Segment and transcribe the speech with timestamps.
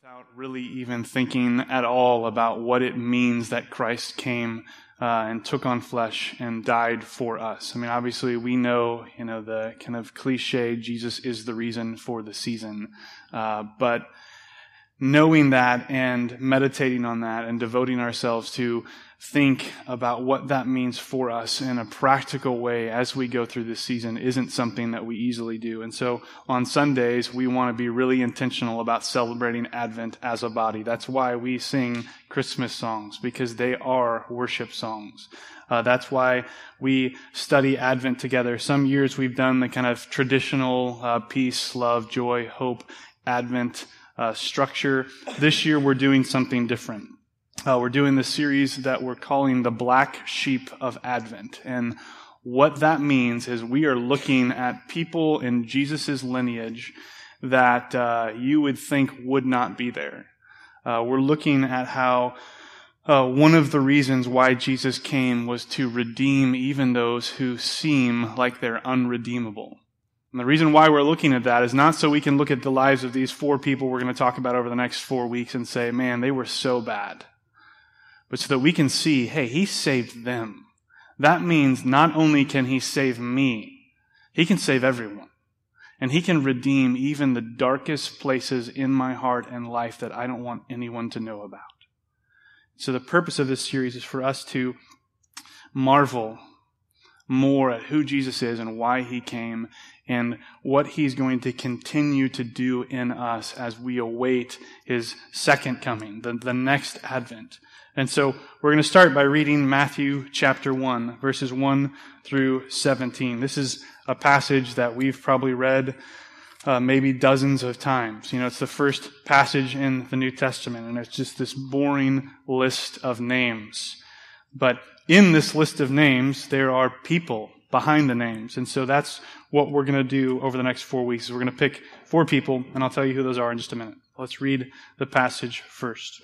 [0.00, 4.64] without really even thinking at all about what it means that Christ came
[5.00, 7.74] uh, and took on flesh and died for us.
[7.74, 11.96] I mean, obviously, we know, you know, the kind of cliche Jesus is the reason
[11.96, 12.92] for the season.
[13.32, 14.02] Uh, but
[15.00, 18.84] knowing that and meditating on that and devoting ourselves to
[19.20, 23.64] think about what that means for us in a practical way as we go through
[23.64, 25.82] this season isn't something that we easily do.
[25.82, 30.48] And so on Sundays, we want to be really intentional about celebrating Advent as a
[30.48, 30.84] body.
[30.84, 35.28] That's why we sing Christmas songs, because they are worship songs.
[35.68, 36.44] Uh, that's why
[36.80, 38.56] we study Advent together.
[38.56, 42.84] Some years we've done the kind of traditional uh, peace, love, joy, hope,
[43.26, 43.84] Advent
[44.18, 45.06] uh, structure.
[45.38, 47.08] This year we're doing something different.
[47.66, 51.60] Uh, we're doing this series that we're calling the Black Sheep of Advent.
[51.64, 51.96] And
[52.42, 56.92] what that means is we are looking at people in Jesus' lineage
[57.42, 60.26] that uh, you would think would not be there.
[60.84, 62.34] Uh, we're looking at how
[63.06, 68.34] uh, one of the reasons why Jesus came was to redeem even those who seem
[68.36, 69.78] like they're unredeemable.
[70.32, 72.62] And the reason why we're looking at that is not so we can look at
[72.62, 75.26] the lives of these four people we're going to talk about over the next four
[75.26, 77.24] weeks and say, man, they were so bad
[78.28, 80.66] but so that we can see, hey, he saved them.
[81.18, 83.92] That means not only can he save me,
[84.32, 85.30] he can save everyone.
[86.00, 90.28] And he can redeem even the darkest places in my heart and life that I
[90.28, 91.60] don't want anyone to know about.
[92.76, 94.76] So the purpose of this series is for us to
[95.74, 96.38] marvel
[97.26, 99.68] more at who Jesus is and why he came
[100.08, 105.82] and what he's going to continue to do in us as we await his second
[105.82, 107.58] coming, the, the next advent.
[107.94, 111.92] And so we're going to start by reading Matthew chapter 1, verses 1
[112.24, 113.40] through 17.
[113.40, 115.94] This is a passage that we've probably read
[116.64, 118.32] uh, maybe dozens of times.
[118.32, 122.30] You know, it's the first passage in the New Testament, and it's just this boring
[122.46, 124.02] list of names.
[124.54, 128.56] But in this list of names, there are people behind the names.
[128.56, 129.20] And so that's
[129.50, 131.30] what we're going to do over the next four weeks.
[131.30, 133.72] We're going to pick four people, and I'll tell you who those are in just
[133.72, 133.96] a minute.
[134.16, 136.22] Let's read the passage first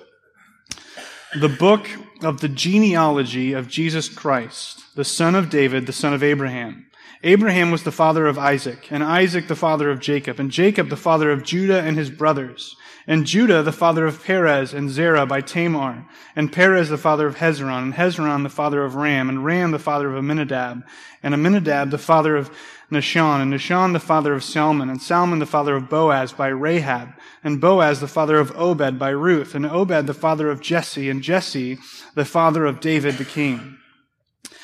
[1.34, 1.88] the book
[2.22, 6.86] of the genealogy of Jesus Christ, the son of David, the son of Abraham.
[7.22, 10.96] Abraham was the father of Isaac, and Isaac the father of Jacob, and Jacob the
[10.96, 12.76] father of Judah and his brothers,
[13.06, 16.06] and Judah the father of Perez and Zerah by Tamar,
[16.36, 19.78] and Perez the father of Hezron, and Hezron the father of Ram, and Ram the
[19.78, 20.82] father of Amminadab,
[21.22, 22.50] and Amminadab the father of
[22.90, 27.14] Nahshon, and Nahshon the father of Salmon, and Salmon the father of Boaz by Rahab,
[27.42, 31.22] and Boaz the father of Obed by Ruth, and Obed the father of Jesse, and
[31.22, 31.78] Jesse
[32.14, 33.78] the father of David the king.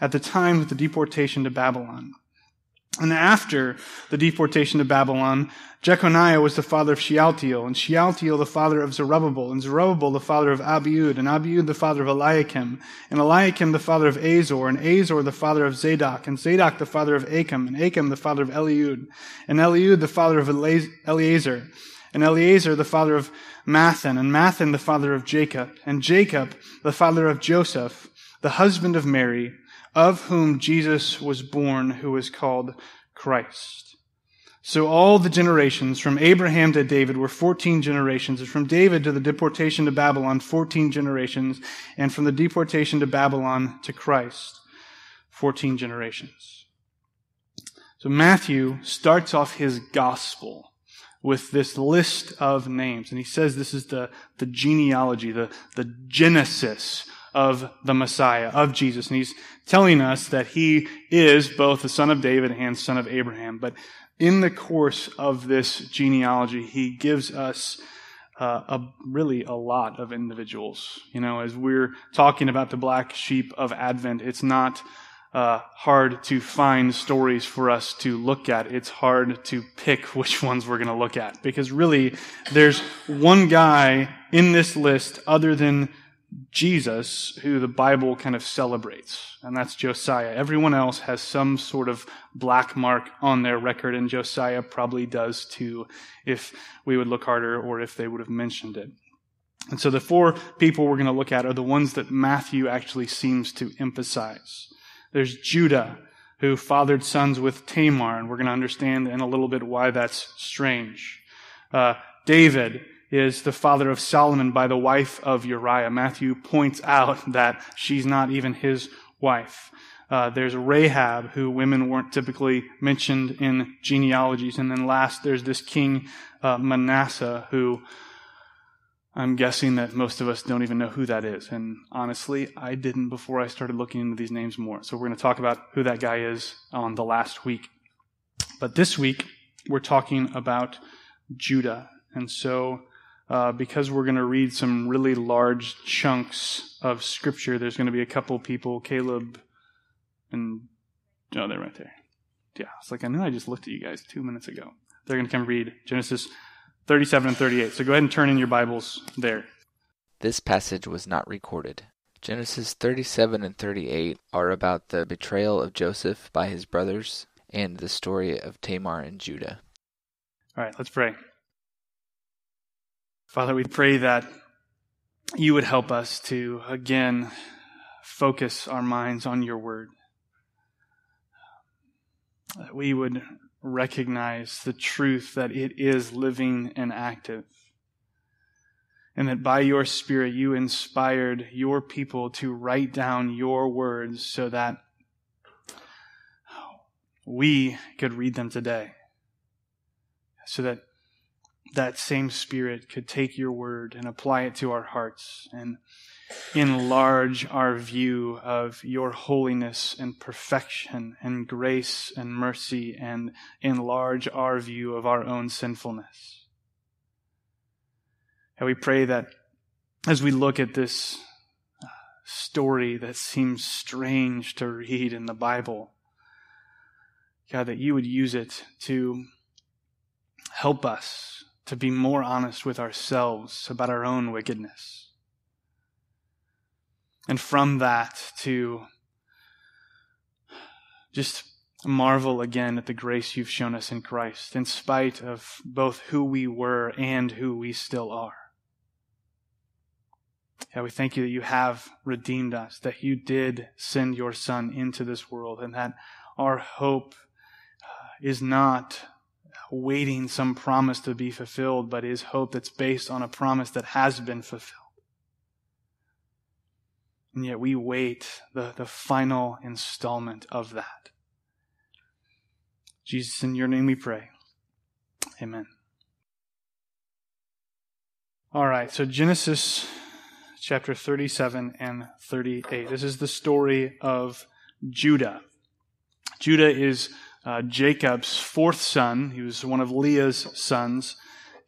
[0.00, 2.12] at the time of the deportation to Babylon.
[2.98, 3.76] And after
[4.08, 5.50] the deportation to Babylon,
[5.82, 10.18] Jeconiah was the father of Shealtiel, and Shealtiel the father of Zerubbabel, and Zerubbabel the
[10.18, 12.80] father of Abiud, and Abiud the father of Eliakim,
[13.10, 16.86] and Eliakim the father of Azor, and Azor the father of Zadok, and Zadok the
[16.86, 19.06] father of Achim, and Achim the father of Eliud,
[19.46, 21.68] and Eliud the father of Eleazar,
[22.14, 23.30] and Eleazar the father of
[23.66, 28.08] Matthan, and Matthan the father of Jacob, and Jacob the father of Joseph,
[28.40, 29.52] the husband of Mary,
[29.96, 32.74] of whom Jesus was born, who is called
[33.14, 33.96] Christ.
[34.60, 39.12] So all the generations from Abraham to David were 14 generations, and from David to
[39.12, 41.60] the deportation to Babylon, 14 generations,
[41.96, 44.60] and from the deportation to Babylon to Christ,
[45.30, 46.66] 14 generations.
[47.96, 50.72] So Matthew starts off his gospel
[51.22, 55.94] with this list of names, and he says this is the, the genealogy, the, the
[56.06, 59.08] genesis of the Messiah, of Jesus.
[59.08, 59.34] And he's
[59.66, 63.58] telling us that he is both the son of David and son of Abraham.
[63.58, 63.74] But
[64.18, 67.78] in the course of this genealogy, he gives us
[68.40, 70.98] uh, a, really a lot of individuals.
[71.12, 74.82] You know, as we're talking about the black sheep of Advent, it's not
[75.34, 78.72] uh, hard to find stories for us to look at.
[78.72, 82.14] It's hard to pick which ones we're going to look at because really
[82.52, 85.90] there's one guy in this list other than
[86.50, 90.34] Jesus who the Bible kind of celebrates, and that's Josiah.
[90.34, 95.44] Everyone else has some sort of black mark on their record, and Josiah probably does
[95.44, 95.86] too,
[96.24, 96.52] if
[96.84, 98.90] we would look harder or if they would have mentioned it.
[99.70, 102.68] And so the four people we're going to look at are the ones that Matthew
[102.68, 104.68] actually seems to emphasize.
[105.12, 105.98] There's Judah,
[106.40, 109.90] who fathered sons with Tamar, and we're going to understand in a little bit why
[109.90, 111.22] that's strange.
[111.72, 111.94] Uh,
[112.26, 115.90] David is the father of Solomon by the wife of Uriah.
[115.90, 118.88] Matthew points out that she's not even his
[119.20, 119.70] wife.
[120.08, 124.58] Uh, there's Rahab, who women weren't typically mentioned in genealogies.
[124.58, 126.08] And then last, there's this king
[126.42, 127.82] uh, Manasseh, who
[129.14, 131.48] I'm guessing that most of us don't even know who that is.
[131.50, 134.82] And honestly, I didn't before I started looking into these names more.
[134.82, 137.68] So we're going to talk about who that guy is on the last week.
[138.60, 139.24] But this week,
[139.68, 140.78] we're talking about
[141.34, 141.88] Judah.
[142.14, 142.82] And so,
[143.28, 147.92] uh, because we're going to read some really large chunks of scripture, there's going to
[147.92, 149.40] be a couple people, Caleb
[150.32, 150.62] and,
[151.36, 151.92] oh, they're right there.
[152.58, 154.72] Yeah, it's like I knew I just looked at you guys two minutes ago.
[155.06, 156.28] They're going to come read Genesis
[156.86, 157.72] 37 and 38.
[157.72, 159.44] So go ahead and turn in your Bibles there.
[160.20, 161.84] This passage was not recorded.
[162.22, 167.88] Genesis 37 and 38 are about the betrayal of Joseph by his brothers and the
[167.88, 169.60] story of Tamar and Judah.
[170.56, 171.14] All right, let's pray.
[173.26, 174.24] Father, we pray that
[175.36, 177.30] you would help us to, again,
[178.02, 179.90] focus our minds on your word.
[182.56, 183.22] That we would
[183.60, 187.44] recognize the truth that it is living and active.
[189.16, 194.48] And that by your Spirit, you inspired your people to write down your words so
[194.48, 194.78] that
[197.26, 198.92] we could read them today.
[200.46, 200.85] So that
[201.76, 205.78] that same Spirit could take your word and apply it to our hearts and
[206.54, 213.32] enlarge our view of your holiness and perfection and grace and mercy and
[213.62, 216.46] enlarge our view of our own sinfulness.
[218.58, 219.28] And we pray that
[220.08, 221.18] as we look at this
[221.82, 221.88] uh,
[222.24, 225.92] story that seems strange to read in the Bible,
[227.52, 229.24] God, that you would use it to
[230.50, 235.10] help us to be more honest with ourselves about our own wickedness
[237.28, 238.82] and from that to
[241.12, 241.44] just
[241.84, 246.24] marvel again at the grace you've shown us in Christ, in spite of both who
[246.24, 248.34] we were and who we still are.
[250.74, 254.72] Yeah, we thank you that you have redeemed us, that you did send your Son
[254.74, 255.94] into this world, and that
[256.36, 257.14] our hope
[257.82, 259.00] uh, is not
[259.70, 263.84] waiting some promise to be fulfilled, but is hope that's based on a promise that
[263.86, 264.82] has been fulfilled.
[267.34, 271.10] And yet we wait the, the final installment of that.
[273.04, 274.30] Jesus, in your name we pray.
[275.40, 275.66] Amen.
[278.52, 279.86] All right, so Genesis
[280.60, 282.88] chapter 37 and 38.
[282.88, 284.46] This is the story of
[284.88, 285.42] Judah.
[286.38, 287.10] Judah is
[287.46, 289.30] uh, Jacob's fourth son.
[289.30, 291.16] He was one of Leah's sons.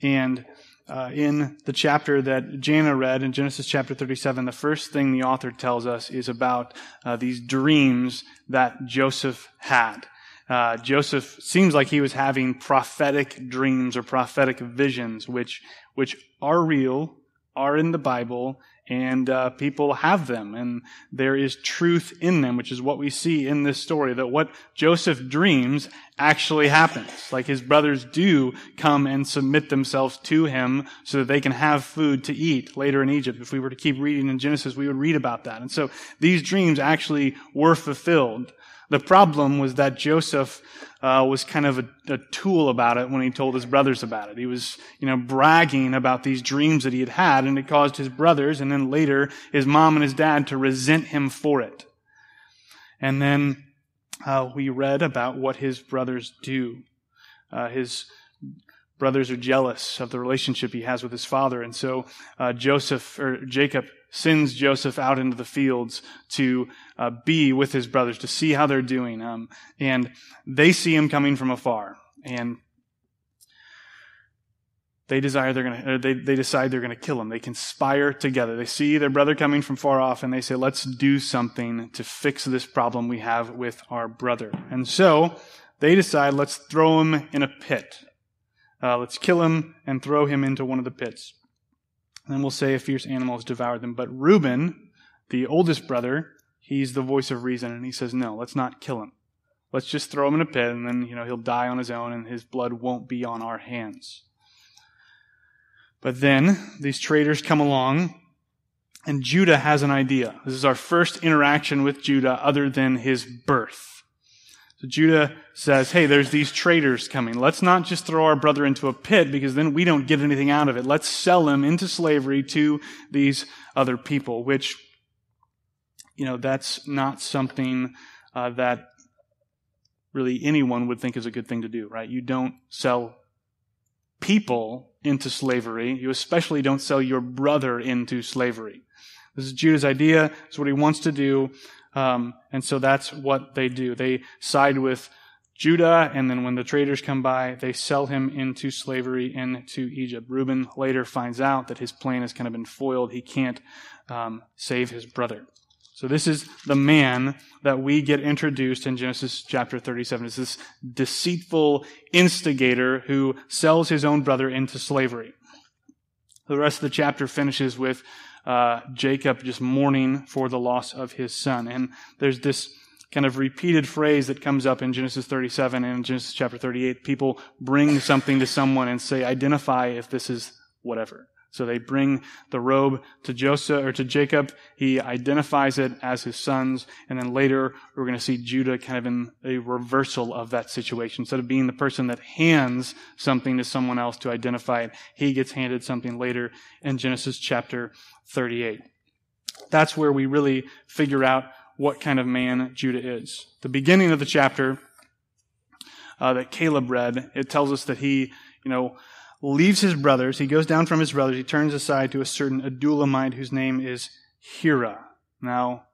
[0.02, 0.44] And
[0.88, 5.22] uh, in the chapter that Jana read in Genesis chapter 37, the first thing the
[5.22, 10.06] author tells us is about uh, these dreams that Joseph had.
[10.48, 15.62] Uh, Joseph seems like he was having prophetic dreams or prophetic visions, which
[15.94, 17.16] which are real,
[17.54, 20.82] are in the Bible, and uh, people have them, and
[21.12, 24.14] there is truth in them, which is what we see in this story.
[24.14, 27.10] That what Joseph dreams actually happens.
[27.30, 31.84] Like his brothers do come and submit themselves to him so that they can have
[31.84, 33.40] food to eat later in Egypt.
[33.40, 35.60] If we were to keep reading in Genesis, we would read about that.
[35.60, 38.52] And so these dreams actually were fulfilled.
[38.90, 40.62] The problem was that Joseph
[41.02, 44.30] uh, was kind of a, a, tool about it when he told his brothers about
[44.30, 44.38] it.
[44.38, 47.96] He was, you know, bragging about these dreams that he had had, and it caused
[47.96, 51.84] his brothers and then later his mom and his dad to resent him for it.
[53.00, 53.64] And then
[54.26, 56.82] uh, we read about what his brothers do.
[57.52, 58.06] Uh, his
[58.98, 62.06] brothers are jealous of the relationship he has with his father, and so
[62.38, 67.86] uh, Joseph or Jacob sends Joseph out into the fields to uh, be with his
[67.86, 69.20] brothers, to see how they're doing.
[69.22, 69.48] Um,
[69.78, 70.12] and
[70.46, 71.96] they see him coming from afar.
[72.24, 72.58] And
[75.08, 77.30] they desire they're gonna they, they decide they're gonna kill him.
[77.30, 78.56] They conspire together.
[78.56, 82.04] They see their brother coming from far off and they say, let's do something to
[82.04, 84.52] fix this problem we have with our brother.
[84.70, 85.36] And so
[85.80, 88.00] they decide, let's throw him in a pit.
[88.82, 91.34] Uh, let's kill him and throw him into one of the pits.
[92.28, 93.94] And we'll say a fierce animal has devoured them.
[93.94, 94.90] But Reuben,
[95.30, 99.02] the oldest brother, he's the voice of reason, and he says, no, let's not kill
[99.02, 99.12] him.
[99.72, 101.90] Let's just throw him in a pit, and then, you know, he'll die on his
[101.90, 104.24] own, and his blood won't be on our hands.
[106.00, 108.14] But then these traders come along
[109.06, 110.40] and Judah has an idea.
[110.44, 113.97] This is our first interaction with Judah other than his birth.
[114.78, 117.34] So Judah says, Hey, there's these traders coming.
[117.34, 120.50] Let's not just throw our brother into a pit because then we don't get anything
[120.50, 120.86] out of it.
[120.86, 122.80] Let's sell him into slavery to
[123.10, 123.44] these
[123.74, 124.76] other people, which,
[126.14, 127.94] you know, that's not something
[128.34, 128.90] uh, that
[130.12, 132.08] really anyone would think is a good thing to do, right?
[132.08, 133.16] You don't sell
[134.20, 135.92] people into slavery.
[135.92, 138.82] You especially don't sell your brother into slavery.
[139.34, 140.32] This is Judah's idea.
[140.46, 141.50] It's what he wants to do.
[141.98, 143.96] Um, and so that's what they do.
[143.96, 145.10] They side with
[145.56, 150.26] Judah, and then when the traders come by, they sell him into slavery into Egypt.
[150.30, 153.10] Reuben later finds out that his plan has kind of been foiled.
[153.10, 153.60] He can't
[154.08, 155.46] um, save his brother.
[155.92, 160.26] So this is the man that we get introduced in Genesis chapter 37.
[160.26, 160.58] It's this
[160.94, 165.32] deceitful instigator who sells his own brother into slavery.
[166.46, 168.04] The rest of the chapter finishes with
[168.46, 171.68] uh, Jacob just mourning for the loss of his son.
[171.68, 172.72] And there's this
[173.10, 177.04] kind of repeated phrase that comes up in Genesis 37 and Genesis chapter 38.
[177.04, 180.52] People bring something to someone and say, identify if this is
[180.82, 181.28] whatever.
[181.50, 184.52] So they bring the robe to Joseph or to Jacob.
[184.76, 186.86] He identifies it as his son's.
[187.08, 190.70] And then later we're going to see Judah kind of in a reversal of that
[190.70, 191.22] situation.
[191.22, 195.32] Instead of being the person that hands something to someone else to identify it, he
[195.32, 196.52] gets handed something later
[196.82, 197.92] in Genesis chapter
[198.28, 198.80] 38.
[199.70, 201.44] That's where we really figure out
[201.76, 203.46] what kind of man Judah is.
[203.62, 204.78] The beginning of the chapter
[206.20, 208.32] uh, that Caleb read, it tells us that he,
[208.64, 208.96] you know,
[209.42, 210.38] leaves his brothers.
[210.38, 211.36] He goes down from his brothers.
[211.36, 215.04] He turns aside to a certain Adullamite whose name is Hira.
[215.40, 215.84] Now,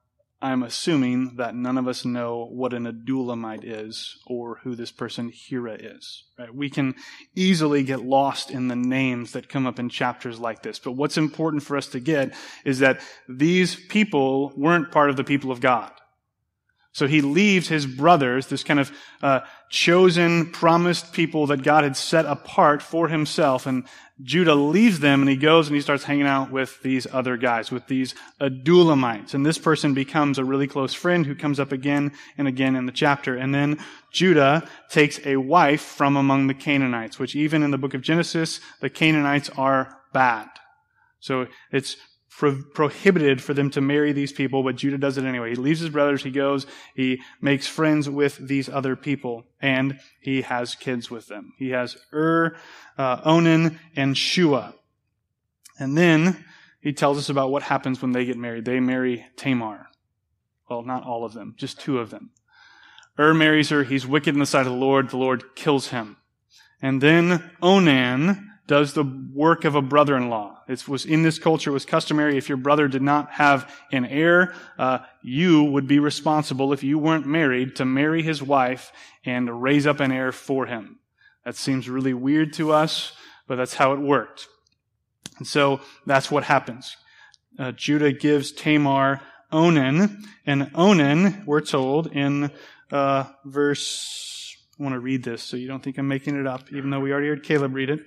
[0.41, 5.31] I'm assuming that none of us know what an Adullamite is or who this person
[5.33, 6.25] Hira is.
[6.37, 6.53] Right?
[6.53, 6.95] We can
[7.35, 10.77] easily get lost in the names that come up in chapters like this.
[10.77, 12.33] But what's important for us to get
[12.63, 15.91] is that these people weren't part of the people of God.
[16.95, 18.89] So he leaves his brothers, this kind of
[19.21, 23.65] uh, chosen, promised people that God had set apart for himself.
[23.65, 23.83] And
[24.23, 27.69] Judah leaves them and he goes and he starts hanging out with these other guys,
[27.69, 29.33] with these Adullamites.
[29.33, 32.85] And this person becomes a really close friend who comes up again and again in
[32.85, 33.35] the chapter.
[33.35, 33.77] And then
[34.13, 38.61] Judah takes a wife from among the Canaanites, which even in the book of Genesis,
[38.79, 40.47] the Canaanites are bad.
[41.19, 41.97] So it's
[42.37, 45.51] pro- prohibited for them to marry these people, but Judah does it anyway.
[45.51, 46.65] He leaves his brothers, he goes,
[46.95, 51.53] he makes friends with these other people, and he has kids with them.
[51.57, 52.55] He has Ur,
[52.97, 54.75] uh, Onan, and Shua.
[55.79, 56.45] And then
[56.81, 58.65] he tells us about what happens when they get married.
[58.65, 59.87] They marry Tamar.
[60.69, 62.31] Well, not all of them, just two of them.
[63.19, 63.83] Ur marries her.
[63.83, 65.09] He's wicked in the sight of the Lord.
[65.09, 66.17] The Lord kills him.
[66.81, 69.03] And then Onan does the
[69.33, 70.63] work of a brother-in-law.
[70.67, 74.05] It was in this culture, it was customary if your brother did not have an
[74.05, 78.91] heir, uh, you would be responsible if you weren't married to marry his wife
[79.23, 80.99] and raise up an heir for him.
[81.43, 83.13] That seems really weird to us,
[83.47, 84.47] but that's how it worked.
[85.37, 86.97] And so that's what happens.
[87.59, 92.51] Uh, Judah gives Tamar Onan, and Onan, we're told in
[92.91, 96.73] uh, verse, I want to read this so you don't think I'm making it up,
[96.73, 98.01] even though we already heard Caleb read it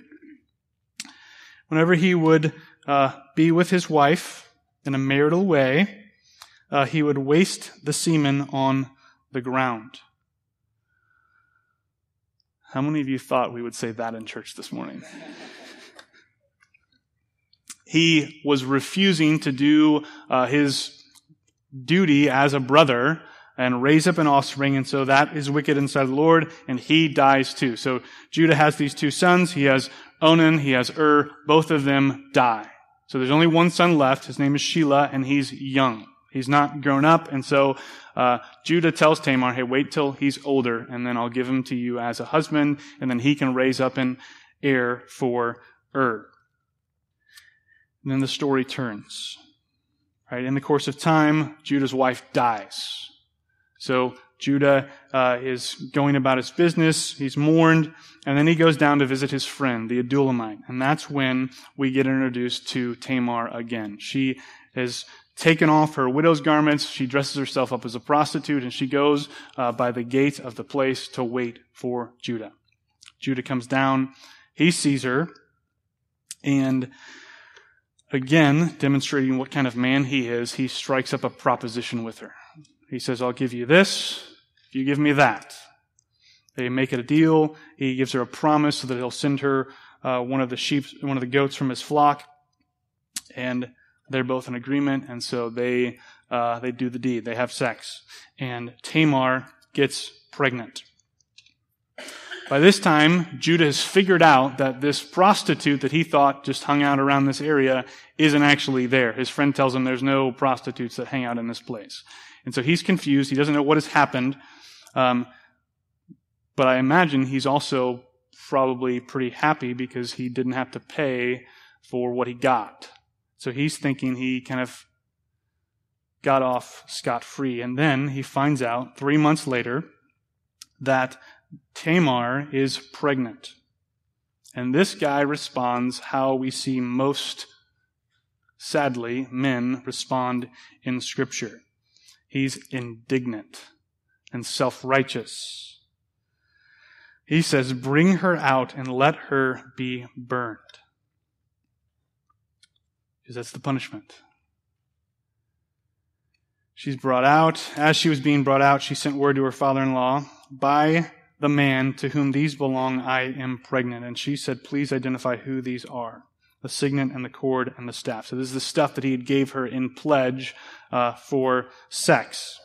[1.69, 2.53] whenever he would
[2.87, 4.51] uh, be with his wife
[4.83, 6.03] in a marital way,
[6.69, 8.89] uh, he would waste the semen on
[9.31, 9.99] the ground.
[12.71, 15.03] How many of you thought we would say that in church this morning?
[17.85, 21.03] he was refusing to do uh, his
[21.85, 23.21] duty as a brother
[23.57, 27.09] and raise up an offspring, and so that is wicked inside the Lord, and he
[27.09, 27.75] dies too.
[27.75, 29.51] So Judah has these two sons.
[29.51, 29.89] He has
[30.21, 31.29] Onan, he has Ur.
[31.47, 32.69] Both of them die.
[33.07, 34.25] So there's only one son left.
[34.25, 36.05] His name is Shelah, and he's young.
[36.31, 37.75] He's not grown up, and so
[38.15, 41.75] uh, Judah tells Tamar, "Hey, wait till he's older, and then I'll give him to
[41.75, 44.19] you as a husband, and then he can raise up an
[44.61, 45.57] heir for
[45.95, 46.29] Ur."
[48.03, 49.39] And then the story turns.
[50.31, 53.09] Right in the course of time, Judah's wife dies.
[53.79, 57.13] So Judah uh, is going about his business.
[57.13, 57.93] He's mourned.
[58.25, 60.61] And then he goes down to visit his friend, the Adullamite.
[60.67, 63.97] And that's when we get introduced to Tamar again.
[63.99, 64.39] She
[64.75, 65.05] has
[65.35, 66.89] taken off her widow's garments.
[66.89, 70.55] She dresses herself up as a prostitute and she goes uh, by the gate of
[70.55, 72.53] the place to wait for Judah.
[73.19, 74.13] Judah comes down.
[74.53, 75.29] He sees her.
[76.43, 76.91] And
[78.11, 82.33] again, demonstrating what kind of man he is, he strikes up a proposition with her.
[82.89, 84.28] He says, I'll give you this
[84.69, 85.55] if you give me that.
[86.55, 87.55] They make it a deal.
[87.77, 89.69] He gives her a promise so that he'll send her
[90.03, 92.23] uh, one of the sheep, one of the goats from his flock,
[93.35, 93.71] and
[94.09, 95.99] they're both in agreement, and so they
[96.31, 97.25] uh, they do the deed.
[97.25, 98.03] They have sex,
[98.37, 100.83] and Tamar gets pregnant.
[102.49, 106.81] By this time, Judah has figured out that this prostitute that he thought just hung
[106.81, 107.85] out around this area
[108.17, 109.13] isn't actually there.
[109.13, 112.03] His friend tells him there's no prostitutes that hang out in this place.
[112.45, 113.29] And so he's confused.
[113.29, 114.35] He doesn't know what has happened.
[114.95, 115.27] Um,
[116.55, 118.03] but I imagine he's also
[118.47, 121.45] probably pretty happy because he didn't have to pay
[121.81, 122.89] for what he got.
[123.37, 124.85] So he's thinking he kind of
[126.21, 127.61] got off scot free.
[127.61, 129.85] And then he finds out three months later
[130.81, 131.17] that
[131.73, 133.53] Tamar is pregnant.
[134.53, 137.45] And this guy responds how we see most,
[138.57, 140.49] sadly, men respond
[140.83, 141.61] in Scripture.
[142.27, 143.63] He's indignant
[144.31, 145.79] and self righteous.
[147.25, 150.57] He says, Bring her out and let her be burned.
[153.21, 154.15] Because that's the punishment.
[156.73, 157.61] She's brought out.
[157.75, 161.11] As she was being brought out, she sent word to her father in law By
[161.39, 164.05] the man to whom these belong, I am pregnant.
[164.05, 166.23] And she said, Please identify who these are
[166.61, 168.27] the signet and the cord and the staff.
[168.27, 170.55] So this is the stuff that he had gave her in pledge
[170.91, 172.59] uh, for sex.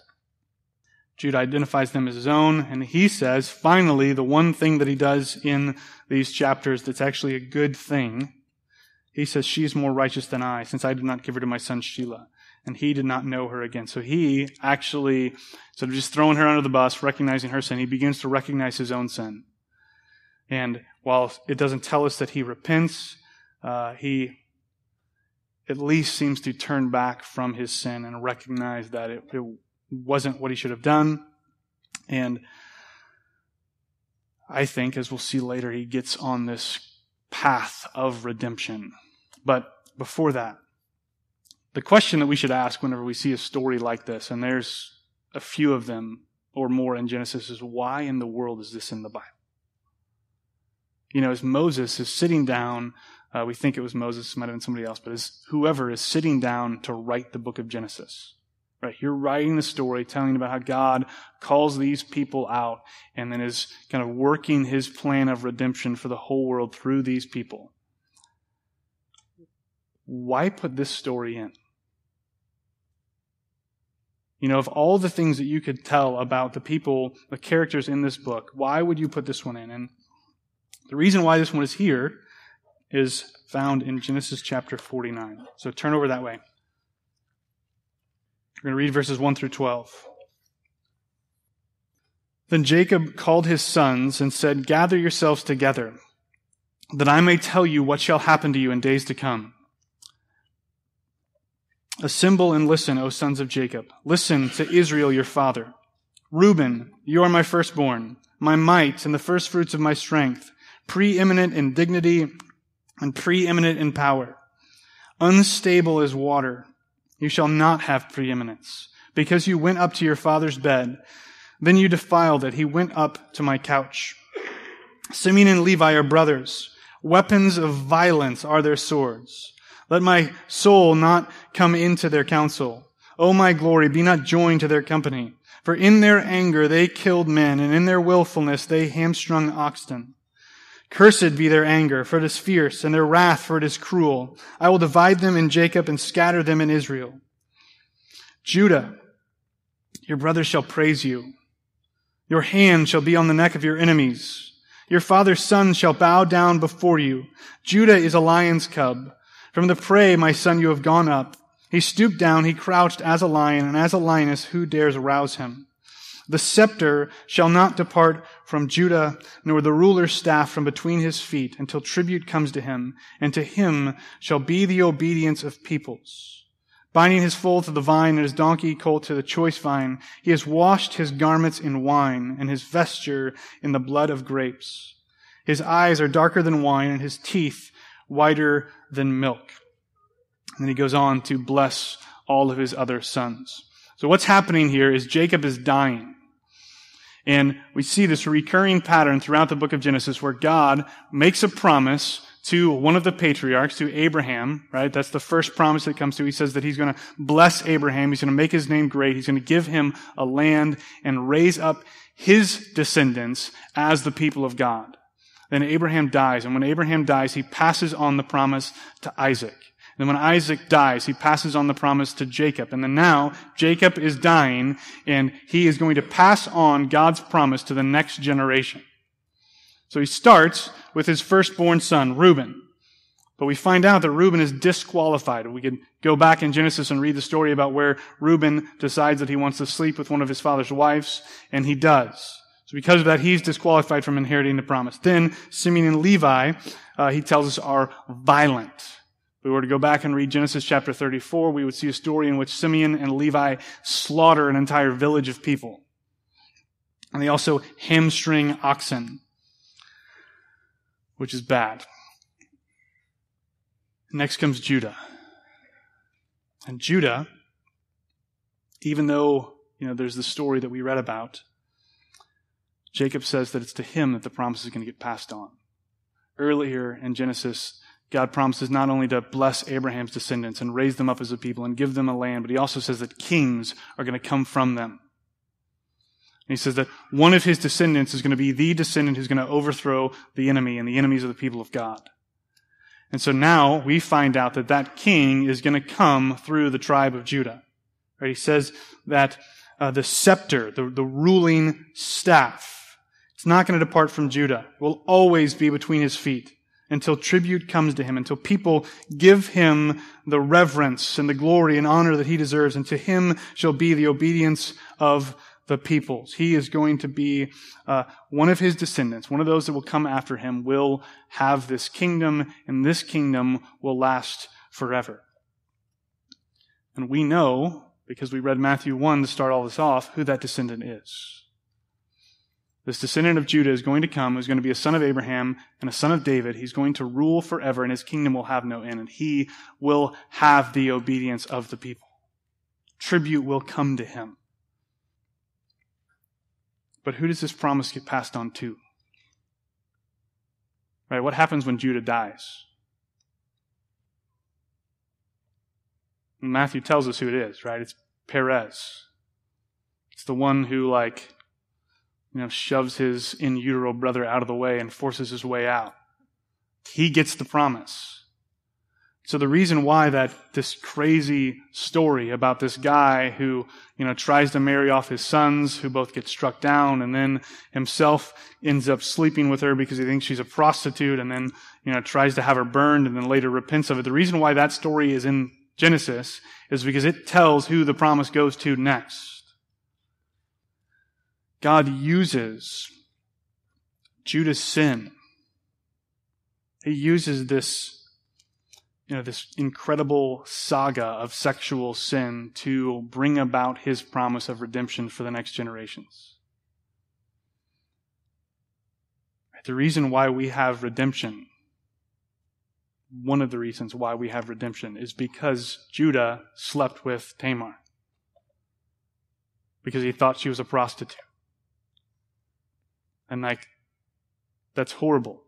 [1.17, 4.97] Jude identifies them as his own, and he says, finally, the one thing that he
[4.97, 5.77] does in
[6.09, 8.33] these chapters that's actually a good thing,
[9.13, 11.47] he says, She is more righteous than I, since I did not give her to
[11.47, 12.27] my son Shelah.
[12.67, 13.87] and he did not know her again.
[13.87, 15.35] So he actually,
[15.77, 18.79] sort of just throwing her under the bus, recognizing her sin, he begins to recognize
[18.79, 19.45] his own sin.
[20.51, 23.17] And while it doesn't tell us that he repents,
[23.63, 24.39] uh, he
[25.69, 29.43] at least seems to turn back from his sin and recognize that it, it
[29.91, 31.25] wasn't what he should have done.
[32.09, 32.41] And
[34.49, 37.01] I think, as we'll see later, he gets on this
[37.31, 38.93] path of redemption.
[39.45, 40.59] But before that,
[41.75, 45.01] the question that we should ask whenever we see a story like this, and there's
[45.35, 48.93] a few of them or more in Genesis, is why in the world is this
[48.93, 49.27] in the Bible?
[51.13, 52.95] You know, as Moses is sitting down,
[53.33, 55.91] uh, we think it was Moses, it might have been somebody else, but as whoever
[55.91, 58.35] is sitting down to write the book of Genesis,
[58.85, 58.97] right?
[59.01, 61.07] You're writing the story, telling about how God
[61.41, 62.83] calls these people out
[63.17, 67.03] and then is kind of working his plan of redemption for the whole world through
[67.03, 67.73] these people.
[70.07, 71.53] Why put this story in?
[74.39, 77.89] You know, of all the things that you could tell about the people, the characters
[77.89, 79.71] in this book, why would you put this one in?
[79.71, 79.89] And
[80.91, 82.21] the reason why this one is here
[82.91, 85.47] is found in Genesis chapter 49.
[85.57, 86.41] So turn over that way.
[88.63, 90.07] We're going to read verses 1 through 12.
[92.49, 95.95] Then Jacob called his sons and said, Gather yourselves together,
[96.93, 99.55] that I may tell you what shall happen to you in days to come.
[102.03, 103.87] Assemble and listen, O sons of Jacob.
[104.05, 105.73] Listen to Israel your father.
[106.31, 110.51] Reuben, you are my firstborn, my might and the firstfruits of my strength,
[110.87, 112.29] preeminent in dignity
[113.01, 114.37] and preeminent in power.
[115.21, 116.67] Unstable as water,
[117.19, 120.99] you shall not have preeminence, because you went up to your father's bed.
[121.61, 122.55] Then you defiled it.
[122.55, 124.17] He went up to my couch.
[125.13, 126.71] Simeon and Levi are brothers.
[127.03, 129.53] Weapons of violence are their swords.
[129.91, 132.89] Let my soul not come into their counsel.
[133.19, 135.35] O my glory, be not joined to their company.
[135.63, 140.14] For in their anger they killed men, and in their wilfulness they hamstrung oxen.
[140.95, 144.39] Cursed be their anger, for it is fierce, and their wrath, for it is cruel.
[144.61, 147.15] I will divide them in Jacob and scatter them in Israel.
[148.45, 148.95] Judah,
[150.03, 151.35] your brothers shall praise you.
[152.29, 154.53] Your hand shall be on the neck of your enemies.
[154.89, 157.25] Your father's son shall bow down before you.
[157.65, 159.13] Judah is a lion's cub.
[159.53, 161.37] From the prey, my son, you have gone up.
[161.71, 165.37] He stooped down, he crouched as a lion, and as a lioness, who dares rouse
[165.37, 165.67] him?
[166.29, 171.57] The scepter shall not depart from Judah, nor the ruler's staff from between his feet,
[171.59, 176.45] until tribute comes to him, and to him shall be the obedience of peoples.
[176.95, 180.31] Binding his foal to the vine and his donkey colt to the choice vine, he
[180.31, 184.95] has washed his garments in wine, and his vesture in the blood of grapes.
[185.45, 187.71] His eyes are darker than wine, and his teeth
[188.09, 189.53] whiter than milk.
[190.57, 193.65] And then he goes on to bless all of his other sons.
[193.97, 196.15] So what's happening here is Jacob is dying.
[197.27, 201.49] And we see this recurring pattern throughout the book of Genesis where God makes a
[201.49, 204.93] promise to one of the patriarchs, to Abraham, right?
[204.93, 206.25] That's the first promise that comes to.
[206.25, 208.11] He says that he's going to bless Abraham.
[208.11, 209.17] He's going to make his name great.
[209.17, 214.45] He's going to give him a land and raise up his descendants as the people
[214.45, 214.97] of God.
[215.51, 219.57] Then Abraham dies, and when Abraham dies, he passes on the promise to Isaac.
[219.99, 222.73] And when Isaac dies, he passes on the promise to Jacob.
[222.73, 224.77] And then now, Jacob is dying,
[225.07, 228.83] and he is going to pass on God's promise to the next generation.
[229.89, 232.63] So he starts with his firstborn son, Reuben.
[233.37, 235.47] But we find out that Reuben is disqualified.
[235.47, 239.29] We can go back in Genesis and read the story about where Reuben decides that
[239.29, 242.41] he wants to sleep with one of his father's wives, and he does.
[242.67, 244.99] So because of that, he's disqualified from inheriting the promise.
[244.99, 246.53] Then Simeon and Levi,
[246.97, 248.99] uh, he tells us, are violent.
[249.45, 252.29] We were to go back and read Genesis chapter 34, we would see a story
[252.29, 255.83] in which Simeon and Levi slaughter an entire village of people.
[257.13, 259.21] And they also hamstring oxen,
[261.19, 261.85] which is bad.
[264.13, 264.97] Next comes Judah.
[266.67, 267.29] And Judah,
[268.81, 271.43] even though, you know, there's the story that we read about,
[272.95, 275.51] Jacob says that it's to him that the promise is going to get passed on.
[276.39, 281.21] Earlier in Genesis, God promises not only to bless Abraham's descendants and raise them up
[281.21, 284.05] as a people and give them a land, but he also says that kings are
[284.05, 285.01] going to come from them.
[286.47, 289.29] And he says that one of his descendants is going to be the descendant who's
[289.29, 292.03] going to overthrow the enemy and the enemies of the people of God.
[293.11, 296.79] And so now we find out that that king is going to come through the
[296.79, 297.63] tribe of Judah.
[298.21, 298.29] Right?
[298.29, 298.73] He says
[299.07, 299.39] that
[299.81, 302.99] uh, the scepter, the, the ruling staff,
[303.35, 304.67] it's not going to depart from Judah.
[304.75, 306.54] It will always be between his feet
[306.91, 311.87] until tribute comes to him, until people give him the reverence and the glory and
[311.87, 315.35] honor that he deserves, and to him shall be the obedience of
[315.67, 316.35] the peoples.
[316.35, 317.53] He is going to be
[317.87, 321.69] uh, one of his descendants, one of those that will come after him, will have
[321.69, 325.23] this kingdom, and this kingdom will last forever.
[326.97, 330.41] And we know, because we read Matthew 1 to start all this off, who that
[330.41, 331.44] descendant is.
[332.85, 335.03] This descendant of Judah is going to come, who's going to be a son of
[335.03, 336.57] Abraham and a son of David.
[336.57, 339.49] He's going to rule forever, and his kingdom will have no end, and he
[339.81, 342.09] will have the obedience of the people.
[342.99, 344.37] Tribute will come to him.
[347.05, 348.77] But who does this promise get passed on to?
[351.11, 351.21] Right?
[351.21, 352.65] What happens when Judah dies?
[356.41, 357.81] Matthew tells us who it is, right?
[357.81, 357.95] It's
[358.27, 359.05] Perez.
[360.13, 361.34] It's the one who, like,
[362.35, 365.67] you know, shoves his in utero brother out of the way and forces his way
[365.67, 365.95] out.
[366.93, 368.25] He gets the promise.
[369.27, 373.67] So the reason why that this crazy story about this guy who,
[373.97, 377.41] you know, tries to marry off his sons who both get struck down and then
[377.71, 381.53] himself ends up sleeping with her because he thinks she's a prostitute and then,
[381.85, 384.03] you know, tries to have her burned and then later repents of it.
[384.03, 388.29] The reason why that story is in Genesis is because it tells who the promise
[388.29, 389.44] goes to next.
[391.65, 392.91] God uses
[394.23, 395.13] Judah's sin.
[396.85, 398.07] He uses this
[399.07, 405.09] you know, this incredible saga of sexual sin to bring about his promise of redemption
[405.09, 406.35] for the next generations.
[409.65, 411.47] The reason why we have redemption,
[413.23, 417.77] one of the reasons why we have redemption, is because Judah slept with Tamar.
[419.83, 421.17] Because he thought she was a prostitute.
[423.35, 423.67] And like,
[424.77, 425.43] that's horrible.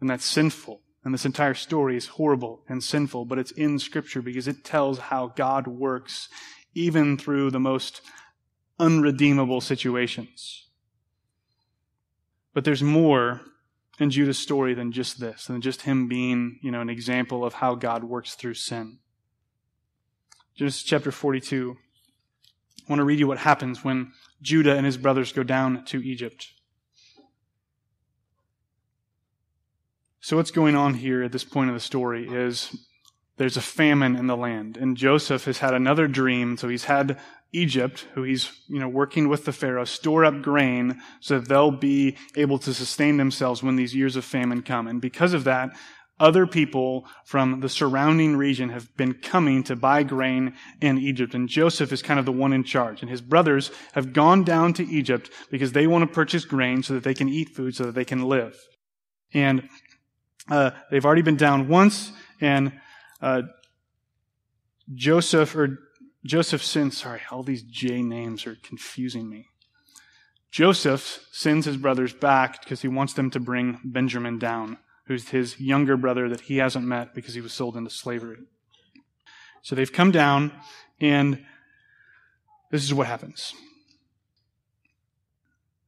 [0.00, 0.80] And that's sinful.
[1.04, 4.98] And this entire story is horrible and sinful, but it's in Scripture because it tells
[4.98, 6.28] how God works
[6.74, 8.00] even through the most
[8.80, 10.66] unredeemable situations.
[12.54, 13.42] But there's more
[14.00, 17.54] in Judah's story than just this, than just him being, you know, an example of
[17.54, 18.98] how God works through sin.
[20.56, 21.76] Genesis chapter 42.
[22.84, 24.10] I want to read you what happens when
[24.42, 26.48] Judah and his brothers go down to Egypt.
[30.28, 32.76] So, what's going on here at this point of the story is
[33.38, 36.58] there's a famine in the land, and Joseph has had another dream.
[36.58, 37.18] So, he's had
[37.54, 41.70] Egypt, who he's you know working with the Pharaoh, store up grain so that they'll
[41.70, 44.86] be able to sustain themselves when these years of famine come.
[44.86, 45.70] And because of that,
[46.20, 51.48] other people from the surrounding region have been coming to buy grain in Egypt, and
[51.48, 53.00] Joseph is kind of the one in charge.
[53.00, 56.92] And his brothers have gone down to Egypt because they want to purchase grain so
[56.92, 58.60] that they can eat food, so that they can live.
[59.32, 59.68] And
[60.50, 62.72] uh, they've already been down once, and
[63.20, 63.42] uh,
[64.94, 65.78] Joseph or
[66.24, 66.96] Joseph sins.
[66.96, 69.46] Sorry, all these J names are confusing me.
[70.50, 75.60] Joseph sends his brothers back because he wants them to bring Benjamin down, who's his
[75.60, 78.38] younger brother that he hasn't met because he was sold into slavery.
[79.62, 80.52] So they've come down,
[81.00, 81.44] and
[82.70, 83.54] this is what happens.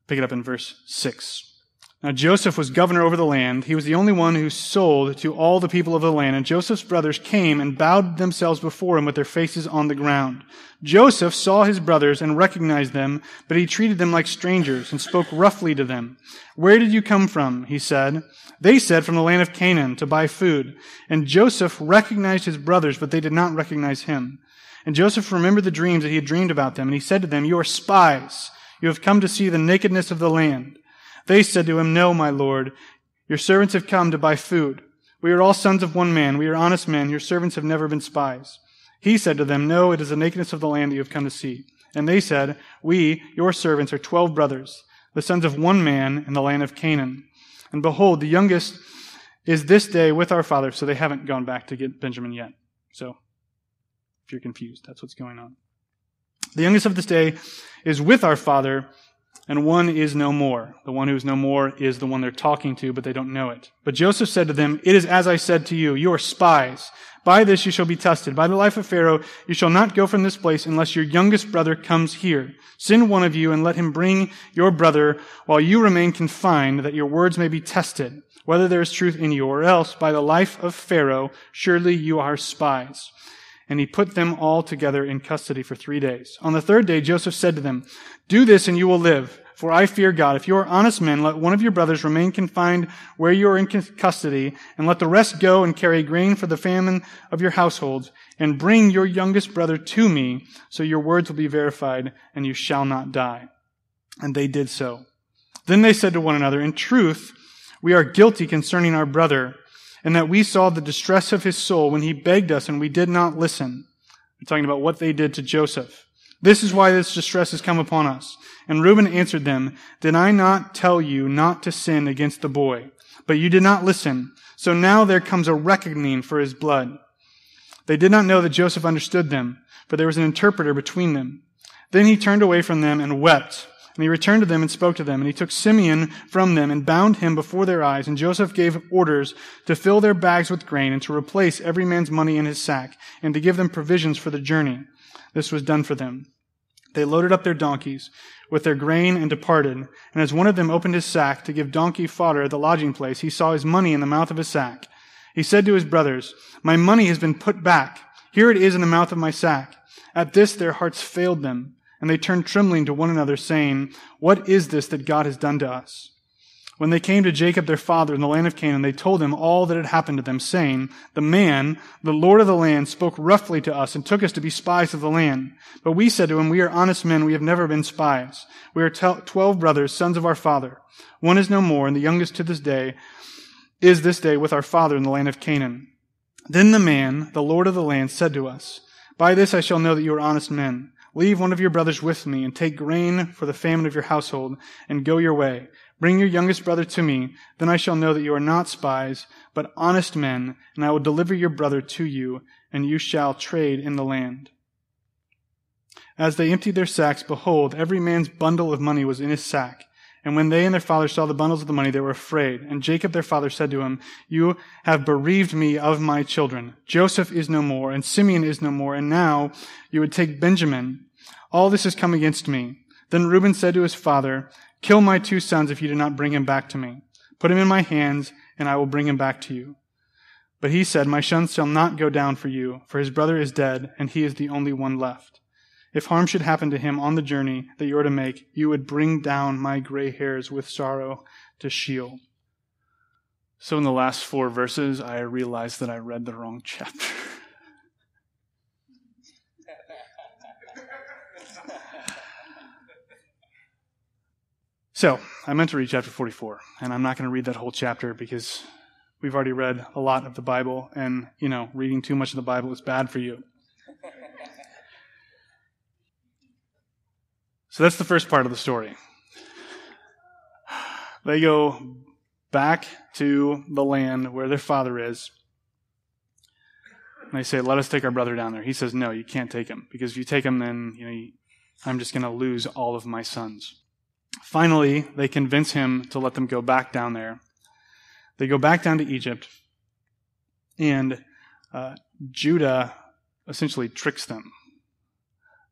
[0.07, 1.50] Pick it up in verse 6.
[2.03, 3.65] Now Joseph was governor over the land.
[3.65, 6.35] He was the only one who sold to all the people of the land.
[6.35, 10.43] And Joseph's brothers came and bowed themselves before him with their faces on the ground.
[10.83, 15.27] Joseph saw his brothers and recognized them, but he treated them like strangers and spoke
[15.31, 16.17] roughly to them.
[16.57, 17.65] Where did you come from?
[17.65, 18.23] He said.
[18.63, 20.77] They said, from the land of Canaan to buy food.
[21.11, 24.39] And Joseph recognized his brothers, but they did not recognize him.
[24.87, 26.89] And Joseph remembered the dreams that he had dreamed about them.
[26.89, 28.51] And he said to them, You are spies.
[28.81, 30.79] You have come to see the nakedness of the land.
[31.31, 32.73] They said to him, No, my lord.
[33.29, 34.83] Your servants have come to buy food.
[35.23, 36.39] We are all sons of one man.
[36.39, 37.09] We are honest men.
[37.09, 38.59] Your servants have never been spies.
[39.01, 41.09] He said to them, No, it is the nakedness of the land that you have
[41.09, 41.67] come to see.
[41.95, 44.83] And they said, We, your servants, are twelve brothers,
[45.15, 47.29] the sons of one man in the land of Canaan.
[47.71, 48.81] And behold, the youngest
[49.47, 50.73] is this day with our father.
[50.73, 52.51] So they haven't gone back to get Benjamin yet.
[52.91, 53.19] So,
[54.25, 55.55] if you're confused, that's what's going on.
[56.57, 57.37] The youngest of this day
[57.85, 58.89] is with our father
[59.51, 60.77] and one is no more.
[60.85, 63.33] The one who is no more is the one they're talking to, but they don't
[63.33, 63.73] know it.
[63.83, 66.93] But Joseph said to them, It is as I said to you, you are spies.
[67.25, 68.37] By this you shall be tested.
[68.37, 71.51] By the life of Pharaoh, you shall not go from this place unless your youngest
[71.51, 72.55] brother comes here.
[72.79, 76.95] Send one of you and let him bring your brother while you remain confined, that
[76.95, 80.23] your words may be tested, whether there is truth in you, or else by the
[80.23, 83.11] life of Pharaoh, surely you are spies
[83.71, 86.37] and he put them all together in custody for three days.
[86.43, 87.87] On the third day, Joseph said to them,
[88.29, 90.35] Do this and you will live, for I fear God.
[90.35, 93.57] If you are honest men, let one of your brothers remain confined where you are
[93.57, 97.53] in custody, and let the rest go and carry grain for the famine of your
[97.53, 102.45] households, and bring your youngest brother to me, so your words will be verified, and
[102.45, 103.49] you shall not die.
[104.21, 105.05] And they did so.
[105.67, 107.33] Then they said to one another, In truth,
[107.81, 109.55] we are guilty concerning our brother
[110.05, 112.89] and that we saw the distress of his soul when he begged us and we
[112.89, 113.87] did not listen.
[114.41, 116.07] We're talking about what they did to Joseph.
[116.43, 118.37] This is why this distress has come upon us.
[118.67, 122.91] And Reuben answered them, Did I not tell you not to sin against the boy?
[123.27, 124.33] But you did not listen.
[124.57, 126.99] So now there comes a reckoning for his blood.
[127.87, 129.59] They did not know that Joseph understood them,
[129.89, 131.43] for there was an interpreter between them.
[131.91, 133.67] Then he turned away from them and wept.
[133.97, 135.21] And he returned to them and spoke to them.
[135.21, 138.07] And he took Simeon from them and bound him before their eyes.
[138.07, 139.35] And Joseph gave orders
[139.67, 142.97] to fill their bags with grain and to replace every man's money in his sack
[143.23, 144.81] and to give them provisions for the journey.
[145.35, 146.33] This was done for them.
[146.95, 148.11] They loaded up their donkeys
[148.51, 149.77] with their grain and departed.
[149.77, 152.93] And as one of them opened his sack to give donkey fodder at the lodging
[152.93, 154.87] place, he saw his money in the mouth of his sack.
[155.35, 158.01] He said to his brothers, My money has been put back.
[158.33, 159.77] Here it is in the mouth of my sack.
[160.15, 164.49] At this their hearts failed them and they turned trembling to one another, saying, What
[164.49, 166.11] is this that God has done to us?
[166.79, 169.35] When they came to Jacob their father in the land of Canaan, they told him
[169.35, 173.15] all that had happened to them, saying, The man, the Lord of the land, spoke
[173.19, 175.53] roughly to us and took us to be spies of the land.
[175.85, 178.47] But we said to him, We are honest men, we have never been spies.
[178.73, 180.79] We are twelve brothers, sons of our father.
[181.21, 182.95] One is no more, and the youngest to this day
[183.83, 185.89] is this day with our father in the land of Canaan.
[186.49, 188.81] Then the man, the Lord of the land, said to us,
[189.19, 190.93] By this I shall know that you are honest men.
[191.15, 194.05] Leave one of your brothers with me, and take grain for the famine of your
[194.05, 194.57] household,
[194.89, 195.69] and go your way.
[195.99, 199.27] Bring your youngest brother to me, then I shall know that you are not spies,
[199.53, 202.43] but honest men, and I will deliver your brother to you,
[202.73, 204.51] and you shall trade in the land.
[206.17, 209.87] As they emptied their sacks, behold, every man's bundle of money was in his sack.
[210.25, 212.61] And when they and their father saw the bundles of the money, they were afraid.
[212.61, 216.75] And Jacob their father said to him, You have bereaved me of my children.
[216.87, 219.53] Joseph is no more, and Simeon is no more, and now
[219.91, 221.07] you would take Benjamin.
[221.51, 222.79] All this has come against me.
[223.09, 224.51] Then Reuben said to his father,
[224.83, 227.03] Kill my two sons if you do not bring him back to me.
[227.39, 229.77] Put him in my hands, and I will bring him back to you.
[230.61, 233.53] But he said, My son shall not go down for you, for his brother is
[233.53, 235.41] dead, and he is the only one left.
[235.93, 238.69] If harm should happen to him on the journey that you are to make, you
[238.69, 241.25] would bring down my gray hairs with sorrow
[241.59, 242.21] to Sheol.
[243.59, 247.05] So in the last four verses, I realized that I read the wrong chapter.
[254.93, 257.73] so, I meant to read chapter 44, and I'm not going to read that whole
[257.73, 258.63] chapter because
[259.21, 262.37] we've already read a lot of the Bible, and, you know, reading too much of
[262.37, 263.43] the Bible is bad for you.
[267.71, 268.97] So that's the first part of the story.
[271.25, 271.97] They go
[272.51, 275.31] back to the land where their father is.
[277.23, 278.63] And they say, Let us take our brother down there.
[278.63, 279.87] He says, No, you can't take him.
[279.91, 281.27] Because if you take him, then you know,
[281.87, 283.77] I'm just going to lose all of my sons.
[284.43, 287.41] Finally, they convince him to let them go back down there.
[288.39, 289.49] They go back down to Egypt,
[290.79, 291.23] and
[291.73, 291.95] uh,
[292.31, 292.95] Judah
[293.47, 294.51] essentially tricks them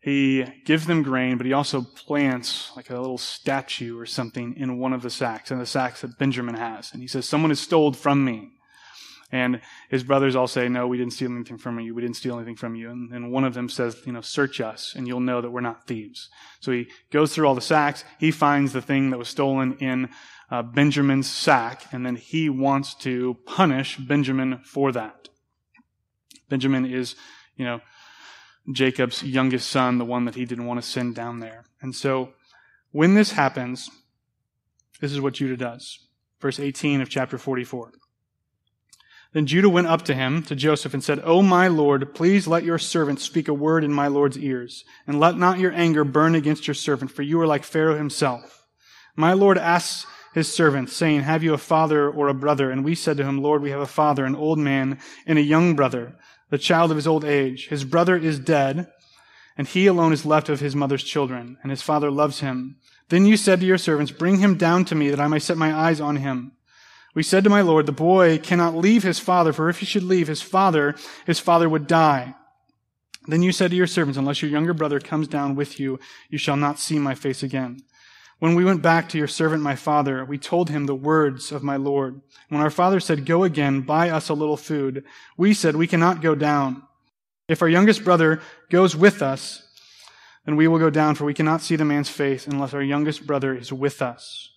[0.00, 4.78] he gives them grain, but he also plants like a little statue or something in
[4.78, 6.92] one of the sacks, in the sacks that Benjamin has.
[6.92, 8.50] And he says, Someone has stole from me.
[9.30, 11.94] And his brothers all say, No, we didn't steal anything from you.
[11.94, 12.90] We didn't steal anything from you.
[12.90, 15.60] And, and one of them says, You know, search us, and you'll know that we're
[15.60, 16.28] not thieves.
[16.60, 18.04] So he goes through all the sacks.
[18.18, 20.10] He finds the thing that was stolen in
[20.50, 25.28] uh, Benjamin's sack, and then he wants to punish Benjamin for that.
[26.48, 27.16] Benjamin is,
[27.56, 27.80] you know,
[28.72, 31.64] Jacob's youngest son, the one that he didn't want to send down there.
[31.80, 32.32] And so
[32.92, 33.90] when this happens,
[35.00, 36.06] this is what Judah does.
[36.40, 37.92] Verse 18 of chapter 44.
[39.32, 42.64] Then Judah went up to him, to Joseph, and said, O my Lord, please let
[42.64, 46.34] your servant speak a word in my Lord's ears, and let not your anger burn
[46.34, 48.64] against your servant, for you are like Pharaoh himself.
[49.16, 52.70] My Lord asks his servant, saying, Have you a father or a brother?
[52.70, 55.42] And we said to him, Lord, we have a father, an old man, and a
[55.42, 56.16] young brother
[56.50, 57.68] the child of his old age.
[57.68, 58.90] His brother is dead,
[59.56, 62.76] and he alone is left of his mother's children, and his father loves him.
[63.08, 65.56] Then you said to your servants, Bring him down to me, that I may set
[65.56, 66.52] my eyes on him.
[67.14, 70.02] We said to my Lord, The boy cannot leave his father, for if he should
[70.02, 70.94] leave his father,
[71.26, 72.34] his father would die.
[73.26, 76.38] Then you said to your servants, Unless your younger brother comes down with you, you
[76.38, 77.82] shall not see my face again.
[78.38, 81.64] When we went back to your servant my father, we told him the words of
[81.64, 82.20] my Lord.
[82.48, 85.04] When our father said, Go again, buy us a little food,
[85.36, 86.82] we said, We cannot go down.
[87.48, 89.66] If our youngest brother goes with us,
[90.44, 93.26] then we will go down, for we cannot see the man's face unless our youngest
[93.26, 94.50] brother is with us.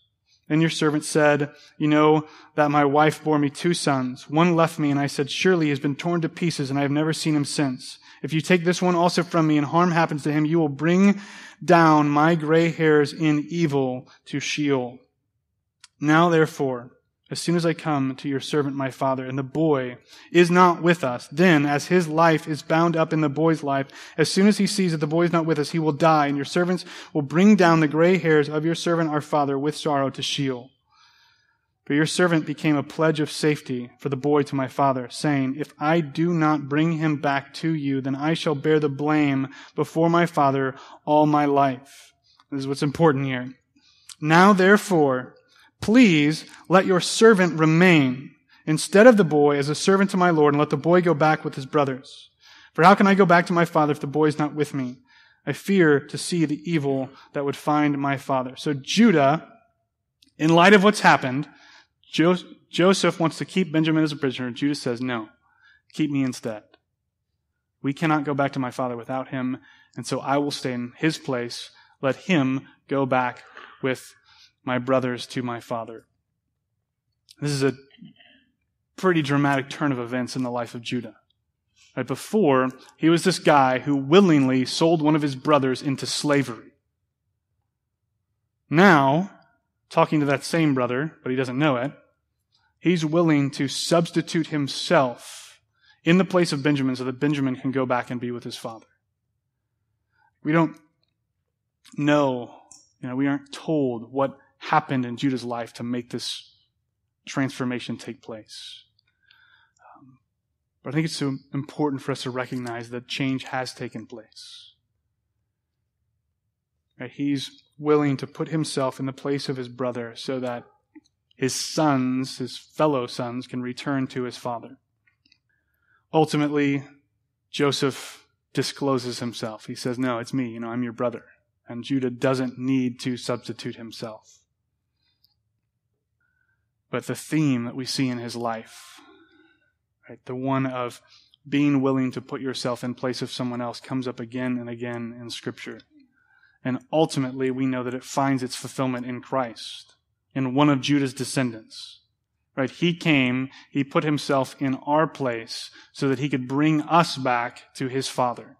[0.47, 4.29] Then your servant said, You know that my wife bore me two sons.
[4.29, 6.83] One left me, and I said, Surely he has been torn to pieces, and I
[6.83, 7.97] have never seen him since.
[8.21, 10.69] If you take this one also from me and harm happens to him, you will
[10.69, 11.19] bring
[11.63, 14.99] down my gray hairs in evil to Sheol.
[15.99, 16.91] Now therefore,
[17.31, 19.97] as soon as I come to your servant my father, and the boy
[20.33, 23.87] is not with us, then as his life is bound up in the boy's life,
[24.17, 26.27] as soon as he sees that the boy is not with us, he will die,
[26.27, 29.77] and your servants will bring down the gray hairs of your servant our father with
[29.77, 30.70] sorrow to Sheol.
[31.85, 35.55] For your servant became a pledge of safety for the boy to my father, saying,
[35.57, 39.49] If I do not bring him back to you, then I shall bear the blame
[39.75, 42.13] before my father all my life.
[42.51, 43.53] This is what's important here.
[44.21, 45.35] Now therefore,
[45.81, 48.35] please let your servant remain
[48.67, 51.15] instead of the boy as a servant to my Lord, and let the boy go
[51.15, 52.29] back with his brothers.
[52.73, 54.73] For how can I go back to my father if the boy is not with
[54.73, 54.97] me?
[55.45, 58.55] I fear to see the evil that would find my father.
[58.55, 59.47] So Judah,
[60.37, 61.49] in light of what's happened,
[62.11, 64.51] Joseph wants to keep Benjamin as a prisoner.
[64.51, 65.29] Judah says, No,
[65.93, 66.63] keep me instead.
[67.81, 69.57] We cannot go back to my father without him,
[69.95, 71.71] and so I will stay in his place.
[72.01, 73.43] Let him go back
[73.81, 74.13] with
[74.63, 76.05] my brothers to my father.
[77.39, 77.73] This is a
[78.97, 81.15] pretty dramatic turn of events in the life of Judah.
[81.95, 86.73] Right before, he was this guy who willingly sold one of his brothers into slavery.
[88.69, 89.31] Now,
[89.91, 91.91] talking to that same brother, but he doesn't know it,
[92.79, 95.59] he's willing to substitute himself
[96.03, 98.57] in the place of Benjamin so that Benjamin can go back and be with his
[98.57, 98.87] father.
[100.43, 100.75] We don't
[101.95, 102.55] know,
[102.99, 106.55] you know, we aren't told what happened in Judah's life to make this
[107.25, 108.85] transformation take place.
[109.97, 110.17] Um,
[110.81, 114.73] but I think it's so important for us to recognize that change has taken place.
[116.99, 117.11] Right?
[117.11, 120.63] He's willing to put himself in the place of his brother so that
[121.35, 124.77] his sons, his fellow sons, can return to his father.
[126.13, 126.83] Ultimately,
[127.49, 129.65] Joseph discloses himself.
[129.65, 130.49] He says, No, it's me.
[130.49, 131.25] You know, I'm your brother.
[131.67, 134.39] And Judah doesn't need to substitute himself.
[136.91, 138.99] But the theme that we see in his life,
[140.07, 141.01] right, the one of
[141.47, 145.17] being willing to put yourself in place of someone else, comes up again and again
[145.19, 145.79] in Scripture.
[146.63, 149.95] And ultimately, we know that it finds its fulfillment in Christ
[150.35, 151.99] in one of Judah's descendants.
[152.55, 152.69] Right?
[152.69, 157.73] He came, he put himself in our place so that he could bring us back
[157.75, 158.57] to his Father.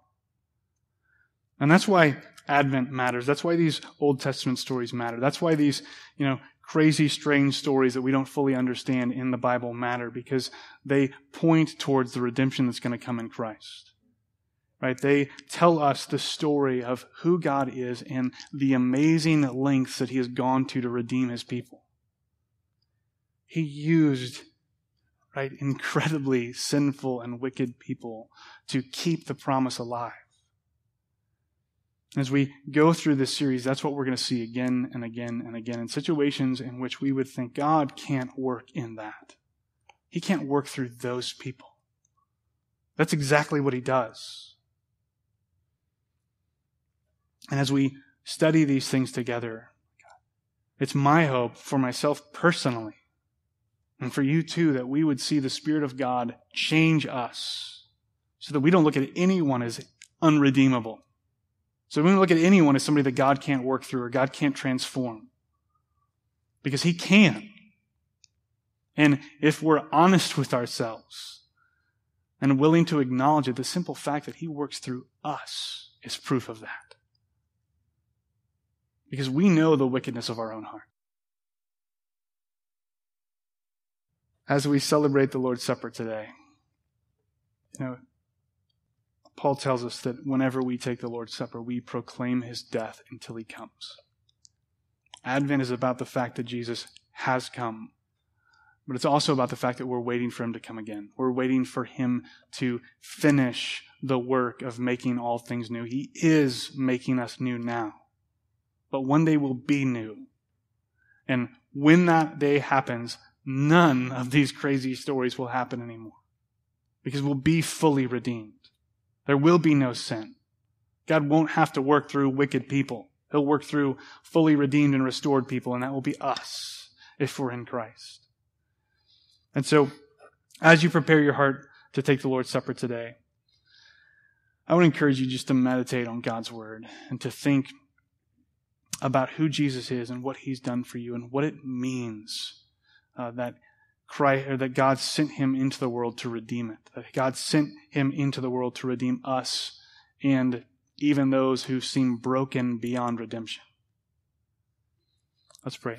[1.60, 3.26] And that's why Advent matters.
[3.26, 5.20] That's why these Old Testament stories matter.
[5.20, 5.84] That's why these,
[6.18, 10.52] you know, crazy, strange stories that we don't fully understand in the Bible matter because
[10.86, 13.90] they point towards the redemption that's going to come in Christ
[14.82, 15.00] right?
[15.00, 20.17] They tell us the story of who God is and the amazing lengths that He
[20.17, 21.84] has gone to to redeem His people.
[23.46, 24.44] He used,
[25.36, 28.29] right, incredibly sinful and wicked people
[28.67, 30.13] to keep the promise alive.
[32.17, 35.44] As we go through this series, that's what we're going to see again and again
[35.46, 39.36] and again in situations in which we would think God can't work in that.
[40.10, 41.77] He can't work through those people.
[42.98, 44.56] That's exactly what he does.
[47.52, 49.69] And as we study these things together,
[50.79, 52.95] it's my hope for myself personally
[53.99, 57.85] and for you too that we would see the Spirit of God change us
[58.39, 59.85] so that we don't look at anyone as
[60.21, 61.04] unredeemable.
[61.89, 64.33] So we don't look at anyone as somebody that God can't work through or God
[64.33, 65.27] can't transform.
[66.63, 67.49] Because He can.
[68.95, 71.41] And if we're honest with ourselves
[72.39, 76.49] and willing to acknowledge it, the simple fact that He works through us is proof
[76.49, 76.90] of that.
[79.12, 80.84] Because we know the wickedness of our own heart.
[84.50, 86.30] As we celebrate the Lord's Supper today,
[87.80, 87.98] you know,
[89.36, 93.36] Paul tells us that whenever we take the Lord's Supper, we proclaim his death until
[93.36, 93.98] he comes.
[95.26, 97.92] Advent is about the fact that Jesus has come,
[98.88, 101.10] but it's also about the fact that we're waiting for him to come again.
[101.18, 105.84] We're waiting for him to finish the work of making all things new.
[105.84, 107.94] He is making us new now,
[108.92, 110.27] but one day we'll be new.
[111.27, 116.12] And when that day happens, none of these crazy stories will happen anymore
[117.04, 118.54] because we'll be fully redeemed.
[119.25, 120.35] There will be no sin.
[121.08, 123.10] God won't have to work through wicked people.
[123.31, 127.52] He'll work through fully redeemed and restored people, and that will be us if we're
[127.52, 128.27] in Christ.
[129.56, 129.92] And so,
[130.62, 133.15] as you prepare your heart to take the Lord's Supper today,
[134.67, 137.67] I would encourage you just to meditate on God's Word and to think
[139.02, 142.63] about who Jesus is and what He's done for you and what it means
[143.17, 143.56] uh, that
[144.08, 146.77] Christ, or that God sent Him into the world to redeem it.
[146.95, 149.79] That God sent Him into the world to redeem us
[150.21, 150.65] and
[150.97, 153.63] even those who seem broken beyond redemption.
[155.63, 155.97] Let's pray.